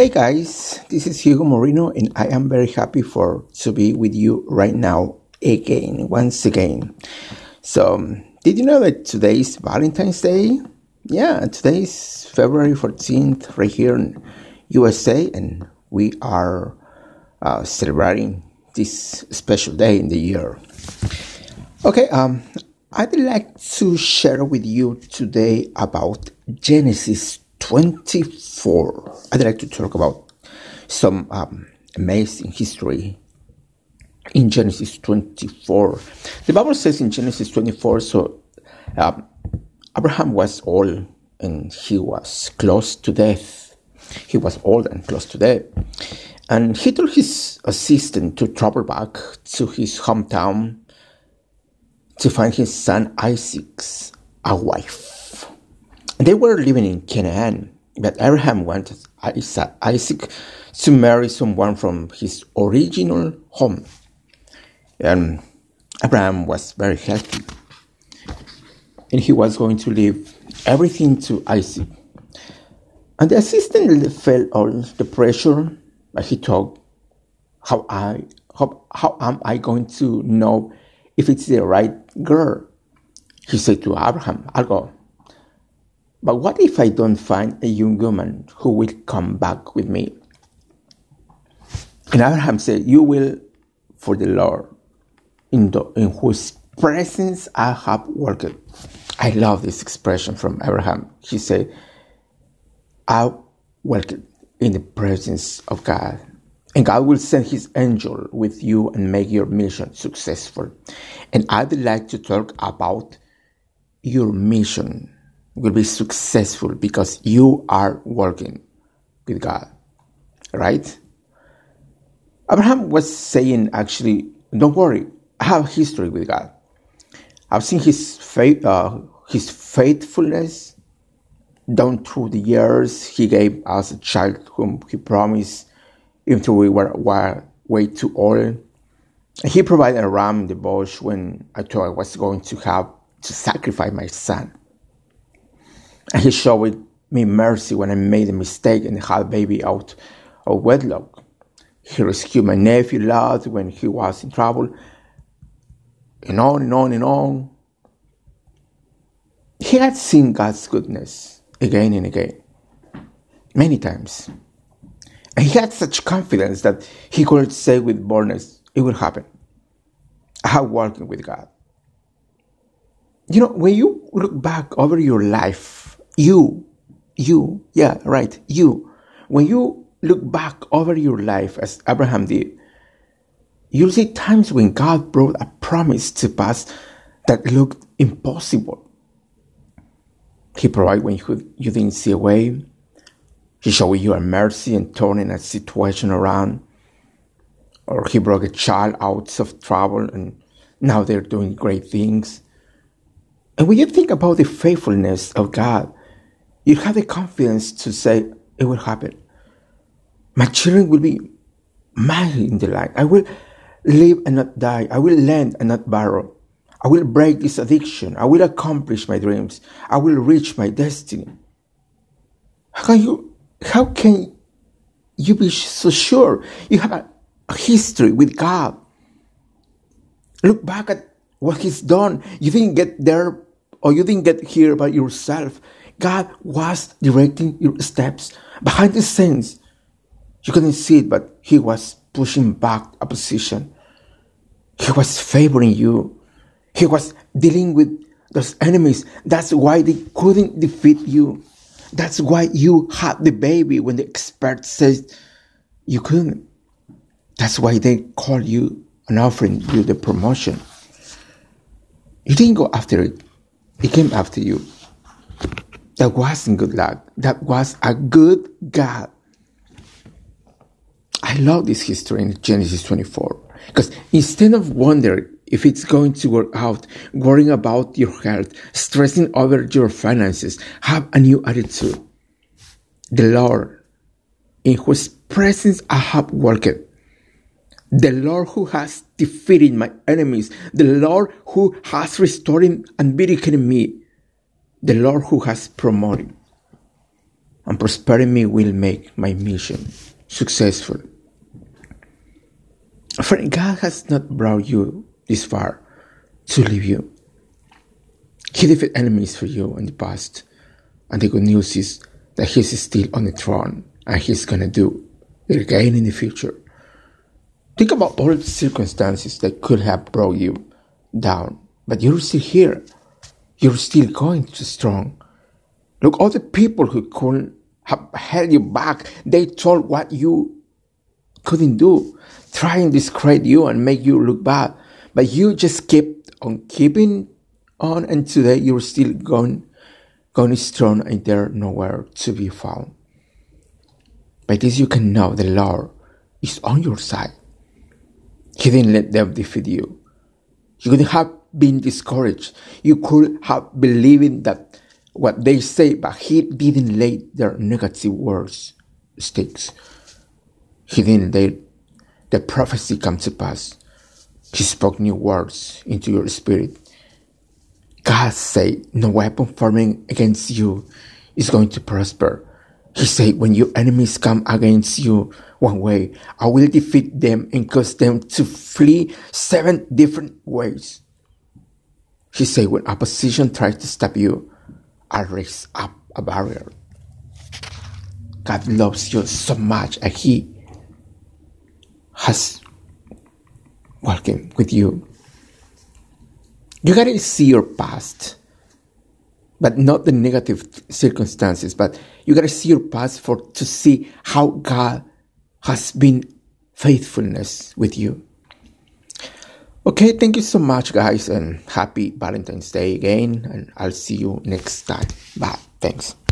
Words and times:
Hey 0.00 0.08
guys, 0.08 0.80
this 0.88 1.06
is 1.06 1.20
Hugo 1.20 1.44
Moreno 1.44 1.90
and 1.90 2.10
I 2.16 2.28
am 2.28 2.48
very 2.48 2.68
happy 2.68 3.02
for 3.02 3.44
to 3.60 3.70
be 3.70 3.92
with 3.92 4.14
you 4.14 4.46
right 4.48 4.74
now 4.74 5.16
again, 5.42 6.08
once 6.08 6.46
again. 6.46 6.94
So, 7.60 7.96
um, 7.96 8.24
did 8.42 8.56
you 8.58 8.64
know 8.64 8.80
that 8.80 9.04
today 9.04 9.40
is 9.40 9.56
Valentine's 9.56 10.22
Day? 10.22 10.58
Yeah, 11.04 11.40
today 11.48 11.82
is 11.82 12.24
February 12.32 12.72
14th 12.72 13.58
right 13.58 13.70
here 13.70 13.94
in 13.94 14.16
USA 14.68 15.30
and 15.34 15.68
we 15.90 16.14
are 16.22 16.74
uh, 17.42 17.64
celebrating 17.64 18.42
this 18.74 19.26
special 19.30 19.74
day 19.74 19.98
in 19.98 20.08
the 20.08 20.18
year. 20.18 20.58
Okay, 21.84 22.08
um, 22.08 22.42
I'd 22.90 23.14
like 23.20 23.60
to 23.76 23.98
share 23.98 24.44
with 24.46 24.64
you 24.64 24.94
today 25.10 25.68
about 25.76 26.30
Genesis 26.54 27.40
24. 27.60 29.18
I'd 29.32 29.44
like 29.44 29.58
to 29.58 29.68
talk 29.68 29.94
about 29.94 30.32
some 30.88 31.26
um, 31.30 31.66
amazing 31.96 32.52
history 32.52 33.18
in 34.34 34.50
Genesis 34.50 34.98
24. 34.98 36.00
The 36.46 36.52
Bible 36.52 36.74
says 36.74 37.00
in 37.00 37.10
Genesis 37.10 37.50
24, 37.50 38.00
so 38.00 38.42
um, 38.96 39.26
Abraham 39.96 40.32
was 40.32 40.60
old 40.66 41.06
and 41.40 41.72
he 41.72 41.98
was 41.98 42.50
close 42.58 42.96
to 42.96 43.12
death. 43.12 43.76
He 44.26 44.36
was 44.36 44.58
old 44.64 44.86
and 44.88 45.06
close 45.06 45.24
to 45.26 45.38
death. 45.38 45.62
And 46.48 46.76
he 46.76 46.90
told 46.90 47.10
his 47.10 47.60
assistant 47.64 48.36
to 48.38 48.48
travel 48.48 48.82
back 48.82 49.16
to 49.44 49.66
his 49.66 50.00
hometown 50.00 50.80
to 52.18 52.28
find 52.28 52.54
his 52.54 52.74
son 52.74 53.14
Isaac's 53.18 54.12
a 54.44 54.56
wife. 54.56 55.19
They 56.20 56.34
were 56.34 56.58
living 56.58 56.84
in 56.84 57.00
Canaan, 57.00 57.72
but 57.96 58.14
Abraham 58.20 58.66
wanted 58.66 58.98
Isaac 59.22 60.30
to 60.74 60.90
marry 60.90 61.30
someone 61.30 61.76
from 61.76 62.10
his 62.10 62.44
original 62.58 63.32
home. 63.48 63.86
And 65.00 65.42
Abraham 66.04 66.44
was 66.44 66.72
very 66.72 66.96
happy. 66.96 67.42
And 69.10 69.20
he 69.20 69.32
was 69.32 69.56
going 69.56 69.78
to 69.78 69.90
leave 69.90 70.34
everything 70.66 71.18
to 71.22 71.42
Isaac. 71.46 71.88
And 73.18 73.30
the 73.30 73.38
assistant 73.38 74.12
felt 74.12 74.50
all 74.52 74.70
the 74.70 75.06
pressure, 75.06 75.74
but 76.12 76.26
he 76.26 76.36
thought, 76.36 76.78
how 77.62 77.86
I 77.88 78.24
how, 78.54 78.84
how 78.94 79.16
am 79.20 79.40
I 79.42 79.56
going 79.56 79.86
to 79.86 80.22
know 80.24 80.70
if 81.16 81.30
it's 81.30 81.46
the 81.46 81.64
right 81.64 81.94
girl? 82.22 82.66
He 83.48 83.56
said 83.56 83.82
to 83.84 83.92
Abraham, 83.92 84.50
I'll 84.54 84.64
go. 84.64 84.92
But 86.22 86.36
what 86.36 86.60
if 86.60 86.78
I 86.78 86.88
don't 86.88 87.16
find 87.16 87.62
a 87.64 87.66
young 87.66 87.96
woman 87.96 88.46
who 88.56 88.72
will 88.72 88.92
come 89.06 89.36
back 89.36 89.74
with 89.74 89.88
me? 89.88 90.14
And 92.12 92.20
Abraham 92.20 92.58
said, 92.58 92.86
You 92.86 93.02
will 93.02 93.38
for 93.96 94.16
the 94.16 94.26
Lord, 94.26 94.66
in, 95.52 95.70
the, 95.70 95.84
in 95.94 96.10
whose 96.10 96.52
presence 96.78 97.48
I 97.54 97.72
have 97.72 98.06
worked. 98.08 98.46
I 99.18 99.30
love 99.30 99.62
this 99.62 99.82
expression 99.82 100.34
from 100.34 100.60
Abraham. 100.64 101.10
He 101.20 101.36
said, 101.36 101.74
I 103.06 103.30
worked 103.84 104.14
in 104.60 104.72
the 104.72 104.80
presence 104.80 105.60
of 105.68 105.84
God. 105.84 106.18
And 106.74 106.86
God 106.86 107.04
will 107.04 107.18
send 107.18 107.46
his 107.46 107.68
angel 107.76 108.28
with 108.32 108.62
you 108.62 108.88
and 108.90 109.12
make 109.12 109.30
your 109.30 109.46
mission 109.46 109.92
successful. 109.92 110.70
And 111.32 111.44
I'd 111.48 111.72
like 111.72 112.08
to 112.08 112.18
talk 112.18 112.54
about 112.60 113.18
your 114.02 114.32
mission 114.32 115.14
will 115.54 115.72
be 115.72 115.84
successful 115.84 116.74
because 116.74 117.20
you 117.24 117.64
are 117.68 118.00
working 118.04 118.62
with 119.26 119.40
God. 119.40 119.68
Right? 120.52 120.98
Abraham 122.50 122.90
was 122.90 123.14
saying, 123.14 123.70
actually, 123.72 124.28
don't 124.56 124.74
worry, 124.74 125.06
I 125.38 125.44
have 125.44 125.68
history 125.68 126.08
with 126.08 126.28
God. 126.28 126.50
I've 127.50 127.64
seen 127.64 127.80
his 127.80 128.16
faith, 128.16 128.64
uh, 128.64 128.98
his 129.28 129.50
faithfulness 129.50 130.76
down 131.72 132.04
through 132.04 132.30
the 132.30 132.38
years. 132.38 133.06
He 133.06 133.26
gave 133.26 133.62
us 133.66 133.90
a 133.92 133.98
child 133.98 134.48
whom 134.52 134.80
he 134.90 134.96
promised 134.96 135.68
even 136.26 136.42
though 136.42 136.52
we 136.52 136.68
were, 136.68 136.92
were 136.94 137.44
way 137.66 137.86
too 137.86 138.12
old. 138.14 138.56
He 139.44 139.62
provided 139.62 140.02
a 140.02 140.08
ram 140.08 140.40
in 140.40 140.46
the 140.46 140.54
bush 140.54 141.00
when 141.00 141.44
I 141.54 141.62
thought 141.62 141.86
I 141.86 141.88
was 141.88 142.14
going 142.16 142.40
to 142.42 142.56
have 142.56 142.88
to 143.22 143.32
sacrifice 143.32 143.92
my 143.92 144.06
son. 144.06 144.52
And 146.12 146.22
he 146.22 146.30
showed 146.30 146.86
me 147.10 147.24
mercy 147.24 147.74
when 147.74 147.90
I 147.90 147.94
made 147.94 148.28
a 148.28 148.32
mistake 148.32 148.84
and 148.84 149.02
had 149.02 149.22
a 149.22 149.24
baby 149.24 149.64
out 149.64 149.94
of 150.46 150.62
wedlock. 150.62 151.24
He 151.82 152.02
rescued 152.02 152.44
my 152.44 152.54
nephew 152.54 153.00
Lot 153.00 153.46
when 153.46 153.68
he 153.68 153.88
was 153.88 154.22
in 154.22 154.30
trouble, 154.30 154.68
and 156.22 156.40
on 156.40 156.62
and 156.62 156.74
on 156.74 156.92
and 156.92 157.04
on. 157.04 157.50
He 159.58 159.76
had 159.76 159.96
seen 159.96 160.32
God's 160.32 160.66
goodness 160.68 161.42
again 161.60 161.92
and 161.92 162.06
again, 162.06 162.42
many 163.54 163.78
times. 163.78 164.30
And 165.36 165.46
he 165.46 165.58
had 165.58 165.72
such 165.72 166.04
confidence 166.04 166.62
that 166.62 166.88
he 167.10 167.24
could 167.24 167.52
say 167.52 167.78
with 167.78 168.06
boldness, 168.06 168.60
it 168.74 168.82
will 168.82 168.94
happen. 168.94 169.24
I 170.44 170.48
have 170.48 170.70
working 170.70 171.06
with 171.06 171.24
God. 171.24 171.48
You 173.28 173.40
know, 173.40 173.48
when 173.48 173.74
you 173.74 174.08
look 174.12 174.40
back 174.40 174.76
over 174.78 174.98
your 174.98 175.22
life, 175.22 175.89
you, 176.16 176.66
you, 177.16 177.64
yeah, 177.72 177.98
right, 178.04 178.38
you, 178.48 178.90
when 179.28 179.46
you 179.46 179.86
look 180.02 180.30
back 180.30 180.62
over 180.72 180.96
your 180.96 181.18
life 181.18 181.58
as 181.58 181.80
Abraham 181.88 182.26
did, 182.26 182.58
you'll 183.70 183.92
see 183.92 184.12
times 184.12 184.52
when 184.52 184.72
God 184.72 185.12
brought 185.12 185.36
a 185.40 185.46
promise 185.60 186.10
to 186.12 186.28
pass 186.28 186.72
that 187.26 187.46
looked 187.46 187.86
impossible. 187.98 188.90
He 190.56 190.68
provided 190.68 191.04
when 191.04 191.16
you, 191.16 191.70
didn't 191.70 191.92
see 191.92 192.10
a 192.10 192.18
way. 192.18 192.64
He 193.60 193.70
showed 193.70 193.94
you 193.94 194.14
a 194.14 194.20
mercy 194.20 194.74
and 194.74 194.94
turning 194.94 195.30
a 195.30 195.38
situation 195.38 196.10
around. 196.10 196.62
Or 197.86 198.06
he 198.08 198.18
brought 198.18 198.44
a 198.44 198.48
child 198.48 198.96
out 199.00 199.38
of 199.38 199.60
trouble 199.60 200.08
and 200.12 200.40
now 200.80 201.04
they're 201.04 201.20
doing 201.20 201.54
great 201.54 201.86
things. 201.86 202.42
And 203.58 203.68
when 203.68 203.78
you 203.78 203.86
think 203.86 204.10
about 204.10 204.38
the 204.38 204.44
faithfulness 204.44 205.32
of 205.32 205.52
God, 205.52 205.92
you 206.64 206.76
have 206.76 206.94
the 206.94 207.04
confidence 207.04 207.72
to 207.84 207.92
say, 207.92 208.30
it 208.58 208.64
will 208.64 208.76
happen. 208.76 209.20
My 210.34 210.46
children 210.46 210.88
will 210.88 211.00
be 211.00 211.20
mine 211.94 212.38
in 212.38 212.58
the 212.58 212.68
light. 212.68 212.92
I 212.94 213.04
will 213.04 213.24
live 213.84 214.18
and 214.26 214.36
not 214.36 214.58
die. 214.58 214.88
I 214.90 214.98
will 214.98 215.16
lend 215.16 215.56
and 215.58 215.68
not 215.68 215.88
borrow. 215.90 216.34
I 216.82 216.88
will 216.88 217.04
break 217.04 217.40
this 217.40 217.58
addiction. 217.58 218.16
I 218.16 218.24
will 218.24 218.42
accomplish 218.42 219.08
my 219.08 219.18
dreams. 219.18 219.60
I 219.88 219.98
will 219.98 220.14
reach 220.16 220.56
my 220.56 220.70
destiny. 220.70 221.28
How 222.72 222.84
can 222.86 223.02
you 223.02 223.36
how 223.62 223.84
can 223.86 224.36
you 225.16 225.34
be 225.34 225.50
so 225.50 225.90
sure? 225.90 226.42
You 226.70 226.78
have 226.78 226.92
a, 226.92 227.06
a 227.48 227.56
history 227.56 228.12
with 228.12 228.36
God. 228.36 228.78
Look 230.42 230.64
back 230.64 230.88
at 230.88 231.14
what 231.38 231.58
He's 231.58 231.82
done. 231.82 232.22
You 232.40 232.50
didn't 232.50 232.74
get 232.74 233.04
there 233.04 233.38
or 233.82 233.92
you 233.92 234.04
didn't 234.04 234.24
get 234.24 234.42
here 234.44 234.76
by 234.76 234.88
yourself. 234.88 235.60
God 236.00 236.28
was 236.42 236.94
directing 237.02 237.56
your 237.60 237.78
steps 237.78 238.32
behind 238.62 238.94
the 238.94 239.02
scenes. 239.02 239.60
You 240.44 240.52
couldn't 240.52 240.72
see 240.72 240.98
it, 240.98 241.08
but 241.08 241.38
He 241.42 241.58
was 241.58 241.94
pushing 242.12 242.52
back 242.54 242.82
opposition. 243.00 243.72
He 244.78 244.90
was 244.92 245.20
favoring 245.20 245.72
you. 245.72 246.18
He 246.74 246.86
was 246.86 247.14
dealing 247.38 247.74
with 247.74 247.88
those 248.32 248.56
enemies. 248.60 249.04
That's 249.26 249.52
why 249.52 249.82
they 249.82 250.02
couldn't 250.14 250.58
defeat 250.58 250.98
you. 251.00 251.44
That's 251.92 252.20
why 252.20 252.48
you 252.52 252.88
had 252.92 253.22
the 253.24 253.32
baby 253.32 253.78
when 253.80 253.96
the 253.96 254.08
expert 254.08 254.64
says 254.64 255.16
you 255.86 256.00
couldn't. 256.00 256.48
That's 257.38 257.58
why 257.58 257.78
they 257.78 257.98
call 258.16 258.40
you 258.40 258.84
and 259.08 259.18
offering 259.18 259.60
you 259.72 259.82
the 259.82 259.94
promotion. 259.94 260.58
You 262.24 262.34
didn't 262.34 262.54
go 262.54 262.70
after 262.72 263.02
it. 263.02 263.20
It 263.82 263.92
came 263.92 264.12
after 264.12 264.40
you. 264.40 264.64
That 266.00 266.14
wasn't 266.14 266.56
good 266.56 266.72
luck. 266.72 267.06
That 267.18 267.42
was 267.42 267.76
a 267.82 267.92
good 267.92 268.48
God. 268.70 269.10
I 271.22 271.34
love 271.34 271.66
this 271.66 271.82
history 271.82 272.22
in 272.22 272.40
Genesis 272.40 272.82
24 272.84 273.38
because 273.66 273.90
instead 274.10 274.54
of 274.54 274.70
wondering 274.70 275.28
if 275.48 275.66
it's 275.66 275.84
going 275.84 276.14
to 276.14 276.30
work 276.30 276.48
out, 276.54 276.86
worrying 277.12 277.50
about 277.50 277.98
your 277.98 278.18
health, 278.22 278.48
stressing 278.74 279.30
over 279.34 279.68
your 279.70 279.90
finances, 279.90 280.58
have 280.80 281.06
a 281.12 281.20
new 281.20 281.44
attitude. 281.44 282.00
The 283.10 283.24
Lord, 283.24 283.84
in 284.64 284.78
whose 284.78 285.06
presence 285.06 285.82
I 285.90 285.98
have 285.98 286.30
worked, 286.30 286.78
the 287.92 288.12
Lord 288.12 288.48
who 288.48 288.64
has 288.64 289.02
defeated 289.18 289.74
my 289.74 289.90
enemies, 290.08 290.50
the 290.72 290.84
Lord 290.84 291.30
who 291.48 291.76
has 291.84 292.18
restored 292.18 292.64
and 292.64 293.18
vindicated 293.18 293.60
me, 293.60 293.99
the 294.82 294.94
Lord 294.94 295.24
who 295.24 295.40
has 295.40 295.68
promoted. 295.68 296.34
and 297.66 297.78
prospering 297.78 298.32
me 298.34 298.46
will 298.46 298.72
make 298.72 299.16
my 299.16 299.32
mission 299.34 299.92
successful. 300.28 301.00
Friend, 303.22 303.50
God 303.50 303.78
has 303.80 304.08
not 304.10 304.28
brought 304.30 304.66
you 304.66 305.06
this 305.28 305.44
far 305.44 305.80
to 306.46 306.64
leave 306.64 306.84
you. 306.84 307.12
He 308.54 308.66
defeated 308.66 308.96
enemies 308.96 309.36
for 309.36 309.46
you 309.46 309.76
in 309.76 309.86
the 309.86 309.92
past, 309.92 310.42
and 311.10 311.22
the 311.22 311.28
good 311.28 311.42
news 311.42 311.76
is 311.76 312.02
that 312.36 312.48
He's 312.48 312.78
still 312.80 313.08
on 313.14 313.24
the 313.24 313.32
throne 313.32 313.84
and 314.06 314.20
He's 314.20 314.44
gonna 314.46 314.66
do 314.68 315.06
it 315.48 315.60
again 315.60 315.94
in 315.94 316.04
the 316.04 316.10
future. 316.10 316.54
Think 317.76 317.92
about 317.92 318.18
all 318.18 318.34
the 318.34 318.42
circumstances 318.42 319.38
that 319.38 319.60
could 319.62 319.80
have 319.80 320.10
brought 320.12 320.36
you 320.38 320.56
down, 321.18 321.58
but 321.86 322.02
you're 322.02 322.20
still 322.20 322.40
here. 322.40 322.82
You're 323.60 323.76
still 323.76 324.10
going 324.10 324.44
too 324.44 324.64
strong. 324.64 325.22
Look, 326.02 326.18
all 326.18 326.30
the 326.30 326.40
people 326.40 326.86
who 326.86 327.08
couldn't 327.10 327.54
have 327.84 328.08
held 328.14 328.50
you 328.50 328.60
back, 328.60 329.06
they 329.26 329.44
told 329.44 329.86
what 329.86 330.12
you 330.12 330.62
couldn't 331.44 331.76
do, 331.76 332.18
trying 332.52 332.86
to 332.86 332.92
discredit 332.92 333.44
you 333.46 333.66
and 333.66 333.84
make 333.84 334.02
you 334.02 334.18
look 334.24 334.42
bad. 334.42 334.74
But 335.14 335.30
you 335.30 335.54
just 335.54 335.88
kept 335.88 336.30
on 336.40 336.66
keeping 336.68 337.28
on, 337.78 338.06
and 338.06 338.26
today 338.26 338.56
you're 338.56 338.80
still 338.80 339.12
going, 339.12 339.66
going 340.32 340.56
strong, 340.56 341.06
and 341.06 341.22
there 341.24 341.50
nowhere 341.50 342.06
to 342.14 342.32
be 342.32 342.48
found. 342.48 342.94
By 344.46 344.56
this 344.56 344.78
you 344.78 344.86
can 344.86 345.12
know 345.12 345.34
the 345.34 345.44
Lord 345.44 345.90
is 346.40 346.60
on 346.64 346.82
your 346.82 346.96
side. 346.96 347.32
He 348.56 348.70
didn't 348.70 348.92
let 348.92 349.12
them 349.12 349.34
defeat 349.34 349.66
you. 349.66 349.99
You 350.80 350.90
could 350.90 351.00
have 351.08 351.30
been 351.56 351.80
discouraged. 351.80 352.56
You 352.82 352.96
could 352.96 353.38
have 353.42 353.68
believed 353.78 354.44
that 354.44 354.80
what 355.12 355.44
they 355.44 355.60
say, 355.60 355.94
but 355.94 356.16
he 356.16 356.42
didn't 356.42 356.98
let 356.98 357.36
their 357.36 357.56
negative 357.58 358.12
words 358.12 358.72
sticks. 359.18 359.72
He 360.86 361.02
didn't 361.02 361.34
let 361.34 361.54
the 362.30 362.40
prophecy 362.40 362.96
come 362.96 363.18
to 363.18 363.30
pass. 363.30 363.76
He 364.52 364.64
spoke 364.64 364.98
new 364.98 365.14
words 365.14 365.82
into 365.86 366.10
your 366.10 366.26
spirit. 366.28 366.76
God 368.02 368.32
said, 368.32 368.86
No 368.94 369.10
weapon 369.10 369.46
forming 369.46 370.04
against 370.08 370.50
you 370.50 370.86
is 371.36 371.50
going 371.50 371.68
to 371.70 371.80
prosper. 371.80 372.44
He 372.94 373.06
said, 373.06 373.38
When 373.38 373.54
your 373.54 373.68
enemies 373.76 374.18
come 374.18 374.42
against 374.46 374.98
you 374.98 375.32
one 375.58 375.80
way, 375.80 376.12
I 376.38 376.46
will 376.46 376.68
defeat 376.68 377.18
them 377.18 377.48
and 377.52 377.70
cause 377.70 377.94
them 377.96 378.20
to 378.20 378.44
flee 378.44 379.14
seven 379.32 379.86
different 379.94 380.40
ways. 380.44 381.02
He 382.34 382.44
said, 382.44 382.68
When 382.68 382.86
opposition 382.86 383.52
tries 383.52 383.76
to 383.78 383.86
stop 383.86 384.16
you, 384.16 384.50
I 385.10 385.22
raise 385.22 385.68
up 385.74 385.92
a 386.16 386.22
barrier. 386.22 386.68
God 388.44 388.66
loves 388.68 389.12
you 389.12 389.26
so 389.26 389.54
much 389.54 389.98
and 390.02 390.12
He 390.12 390.48
has 392.14 392.60
walking 394.02 394.52
with 394.56 394.72
you. 394.72 395.06
You 396.82 396.94
gotta 396.94 397.18
see 397.18 397.44
your 397.44 397.62
past, 397.62 398.36
but 399.60 399.78
not 399.78 400.04
the 400.04 400.12
negative 400.12 400.64
circumstances, 400.88 401.74
but 401.74 402.00
you 402.24 402.34
gotta 402.34 402.48
see 402.48 402.68
your 402.68 402.80
past 402.80 403.20
for 403.20 403.40
to 403.52 403.64
see 403.64 404.10
how 404.24 404.48
God 404.48 405.04
has 405.64 405.92
been 405.92 406.24
faithfulness 406.74 407.76
with 407.76 407.98
you. 407.98 408.26
Okay, 409.86 410.12
thank 410.12 410.36
you 410.36 410.42
so 410.42 410.58
much, 410.58 410.92
guys, 410.92 411.28
and 411.28 411.60
happy 411.68 412.10
Valentine's 412.10 412.70
Day 412.70 412.94
again. 412.94 413.46
And 413.50 413.72
I'll 413.76 413.92
see 413.92 414.16
you 414.16 414.40
next 414.44 414.82
time. 414.82 415.06
Bye. 415.38 415.58
Thanks. 415.80 416.14